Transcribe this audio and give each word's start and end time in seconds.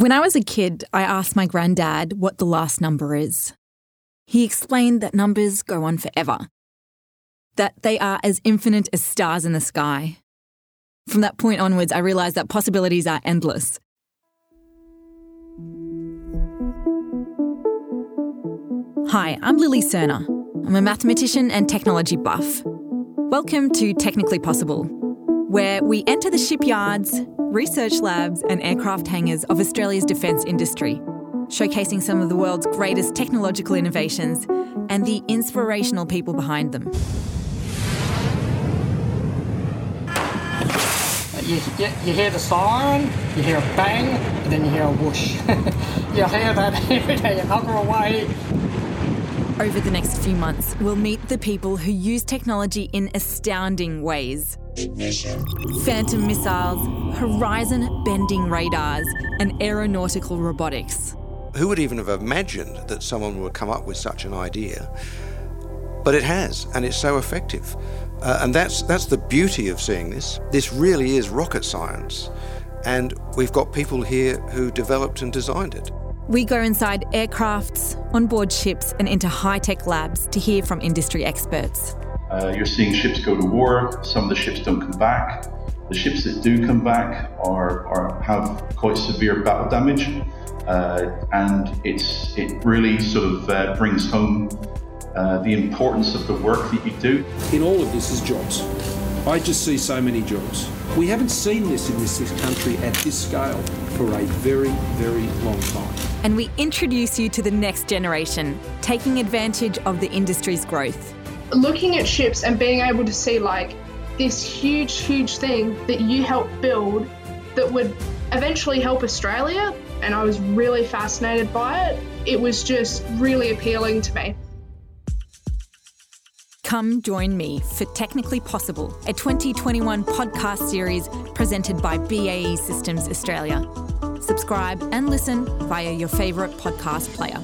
When 0.00 0.12
I 0.12 0.20
was 0.20 0.34
a 0.34 0.40
kid, 0.40 0.82
I 0.94 1.02
asked 1.02 1.36
my 1.36 1.44
granddad 1.44 2.14
what 2.14 2.38
the 2.38 2.46
last 2.46 2.80
number 2.80 3.14
is. 3.14 3.52
He 4.26 4.44
explained 4.44 5.02
that 5.02 5.12
numbers 5.12 5.62
go 5.62 5.84
on 5.84 5.98
forever, 5.98 6.38
that 7.56 7.74
they 7.82 7.98
are 7.98 8.18
as 8.24 8.40
infinite 8.42 8.88
as 8.94 9.04
stars 9.04 9.44
in 9.44 9.52
the 9.52 9.60
sky. 9.60 10.16
From 11.06 11.20
that 11.20 11.36
point 11.36 11.60
onwards, 11.60 11.92
I 11.92 11.98
realised 11.98 12.34
that 12.36 12.48
possibilities 12.48 13.06
are 13.06 13.20
endless. 13.24 13.78
Hi, 19.10 19.36
I'm 19.42 19.58
Lily 19.58 19.82
Serna. 19.82 20.26
I'm 20.66 20.76
a 20.76 20.80
mathematician 20.80 21.50
and 21.50 21.68
technology 21.68 22.16
buff. 22.16 22.62
Welcome 22.64 23.70
to 23.72 23.92
Technically 23.92 24.38
Possible, 24.38 24.84
where 25.50 25.84
we 25.84 26.04
enter 26.06 26.30
the 26.30 26.38
shipyards, 26.38 27.20
research 27.50 28.00
labs, 28.00 28.42
and 28.48 28.62
aircraft 28.62 29.08
hangars 29.08 29.42
of 29.44 29.58
Australia's 29.58 30.04
defence 30.04 30.44
industry, 30.44 31.00
showcasing 31.48 32.00
some 32.00 32.20
of 32.20 32.28
the 32.28 32.36
world's 32.36 32.66
greatest 32.66 33.16
technological 33.16 33.74
innovations 33.74 34.46
and 34.88 35.04
the 35.04 35.20
inspirational 35.26 36.06
people 36.06 36.32
behind 36.32 36.70
them. 36.70 36.84
You, 41.42 41.56
you, 41.78 41.88
you 42.04 42.12
hear 42.12 42.30
the 42.30 42.38
siren, 42.38 43.10
you 43.36 43.42
hear 43.42 43.56
a 43.56 43.76
bang, 43.76 44.06
and 44.44 44.52
then 44.52 44.64
you 44.64 44.70
hear 44.70 44.84
a 44.84 44.92
whoosh. 44.92 45.32
you 46.14 46.24
hear 46.24 46.54
that 46.54 46.88
every 46.88 47.16
day, 47.16 47.40
another 47.40 47.72
away. 47.72 48.28
Over 49.58 49.80
the 49.80 49.90
next 49.90 50.18
few 50.18 50.36
months, 50.36 50.76
we'll 50.80 50.94
meet 50.94 51.28
the 51.28 51.36
people 51.36 51.76
who 51.76 51.90
use 51.90 52.22
technology 52.22 52.88
in 52.92 53.10
astounding 53.14 54.02
ways. 54.02 54.56
Phantom 55.84 56.26
missiles, 56.26 57.16
horizon 57.16 58.04
bending 58.04 58.48
radars, 58.48 59.06
and 59.40 59.60
aeronautical 59.62 60.38
robotics. 60.38 61.16
Who 61.56 61.68
would 61.68 61.78
even 61.78 61.98
have 61.98 62.08
imagined 62.08 62.76
that 62.88 63.02
someone 63.02 63.40
would 63.42 63.54
come 63.54 63.70
up 63.70 63.86
with 63.86 63.96
such 63.96 64.24
an 64.24 64.32
idea? 64.32 64.88
But 66.04 66.14
it 66.14 66.22
has, 66.22 66.66
and 66.74 66.84
it's 66.84 66.96
so 66.96 67.18
effective. 67.18 67.76
Uh, 68.22 68.40
and 68.42 68.54
that's, 68.54 68.82
that's 68.82 69.06
the 69.06 69.18
beauty 69.18 69.68
of 69.68 69.80
seeing 69.80 70.10
this. 70.10 70.40
This 70.50 70.72
really 70.72 71.16
is 71.16 71.28
rocket 71.28 71.64
science. 71.64 72.30
And 72.84 73.14
we've 73.36 73.52
got 73.52 73.72
people 73.72 74.02
here 74.02 74.38
who 74.50 74.70
developed 74.70 75.22
and 75.22 75.32
designed 75.32 75.74
it. 75.74 75.90
We 76.28 76.44
go 76.44 76.62
inside 76.62 77.04
aircrafts, 77.12 77.96
onboard 78.14 78.52
ships, 78.52 78.94
and 78.98 79.08
into 79.08 79.28
high 79.28 79.58
tech 79.58 79.86
labs 79.86 80.26
to 80.28 80.38
hear 80.38 80.62
from 80.62 80.80
industry 80.80 81.24
experts. 81.24 81.96
Uh, 82.30 82.52
you're 82.56 82.66
seeing 82.66 82.94
ships 82.94 83.20
go 83.24 83.36
to 83.36 83.44
war, 83.44 83.98
some 84.04 84.24
of 84.24 84.30
the 84.30 84.36
ships 84.36 84.60
don't 84.60 84.80
come 84.80 84.98
back. 84.98 85.46
The 85.88 85.96
ships 85.96 86.22
that 86.24 86.42
do 86.42 86.64
come 86.64 86.84
back 86.84 87.32
are, 87.42 87.86
are 87.88 88.22
have 88.22 88.76
quite 88.76 88.96
severe 88.96 89.40
battle 89.42 89.68
damage, 89.68 90.08
uh, 90.68 91.10
and 91.32 91.80
it's 91.84 92.36
it 92.38 92.64
really 92.64 93.00
sort 93.00 93.24
of 93.24 93.50
uh, 93.50 93.74
brings 93.76 94.08
home 94.08 94.48
uh, 95.16 95.38
the 95.38 95.52
importance 95.52 96.14
of 96.14 96.28
the 96.28 96.34
work 96.34 96.70
that 96.70 96.86
you 96.86 96.92
do. 97.00 97.24
In 97.52 97.62
all 97.62 97.82
of 97.82 97.90
this 97.90 98.12
is 98.12 98.20
jobs. 98.20 98.62
I 99.26 99.40
just 99.40 99.64
see 99.64 99.76
so 99.76 100.00
many 100.00 100.22
jobs. 100.22 100.70
We 100.96 101.08
haven't 101.08 101.28
seen 101.28 101.68
this 101.68 101.90
in 101.90 101.98
this, 101.98 102.18
this 102.18 102.40
country 102.40 102.76
at 102.78 102.94
this 102.94 103.26
scale 103.26 103.60
for 103.96 104.06
a 104.14 104.22
very, 104.22 104.70
very 104.96 105.26
long 105.44 105.60
time. 105.60 105.94
And 106.22 106.36
we 106.36 106.48
introduce 106.56 107.18
you 107.18 107.28
to 107.30 107.42
the 107.42 107.50
next 107.50 107.88
generation, 107.88 108.58
taking 108.80 109.18
advantage 109.18 109.78
of 109.78 110.00
the 110.00 110.10
industry's 110.10 110.64
growth. 110.64 111.14
Looking 111.52 111.98
at 111.98 112.06
ships 112.06 112.44
and 112.44 112.58
being 112.58 112.80
able 112.80 113.04
to 113.04 113.12
see 113.12 113.38
like 113.38 113.74
this 114.18 114.42
huge, 114.42 114.98
huge 114.98 115.38
thing 115.38 115.74
that 115.86 116.00
you 116.00 116.22
helped 116.22 116.60
build 116.60 117.08
that 117.54 117.70
would 117.72 117.96
eventually 118.32 118.80
help 118.80 119.02
Australia, 119.02 119.74
and 120.02 120.14
I 120.14 120.22
was 120.22 120.38
really 120.40 120.84
fascinated 120.84 121.52
by 121.52 121.86
it. 121.86 122.02
It 122.26 122.40
was 122.40 122.62
just 122.62 123.04
really 123.14 123.50
appealing 123.50 124.02
to 124.02 124.14
me. 124.14 124.36
Come 126.62 127.02
join 127.02 127.36
me 127.36 127.60
for 127.60 127.84
Technically 127.86 128.38
Possible, 128.38 128.96
a 129.08 129.12
2021 129.12 130.04
podcast 130.04 130.70
series 130.70 131.08
presented 131.34 131.82
by 131.82 131.98
BAE 131.98 132.54
Systems 132.54 133.08
Australia. 133.08 133.68
Subscribe 134.20 134.80
and 134.92 135.10
listen 135.10 135.46
via 135.66 135.90
your 135.92 136.08
favourite 136.08 136.52
podcast 136.52 137.12
player. 137.14 137.40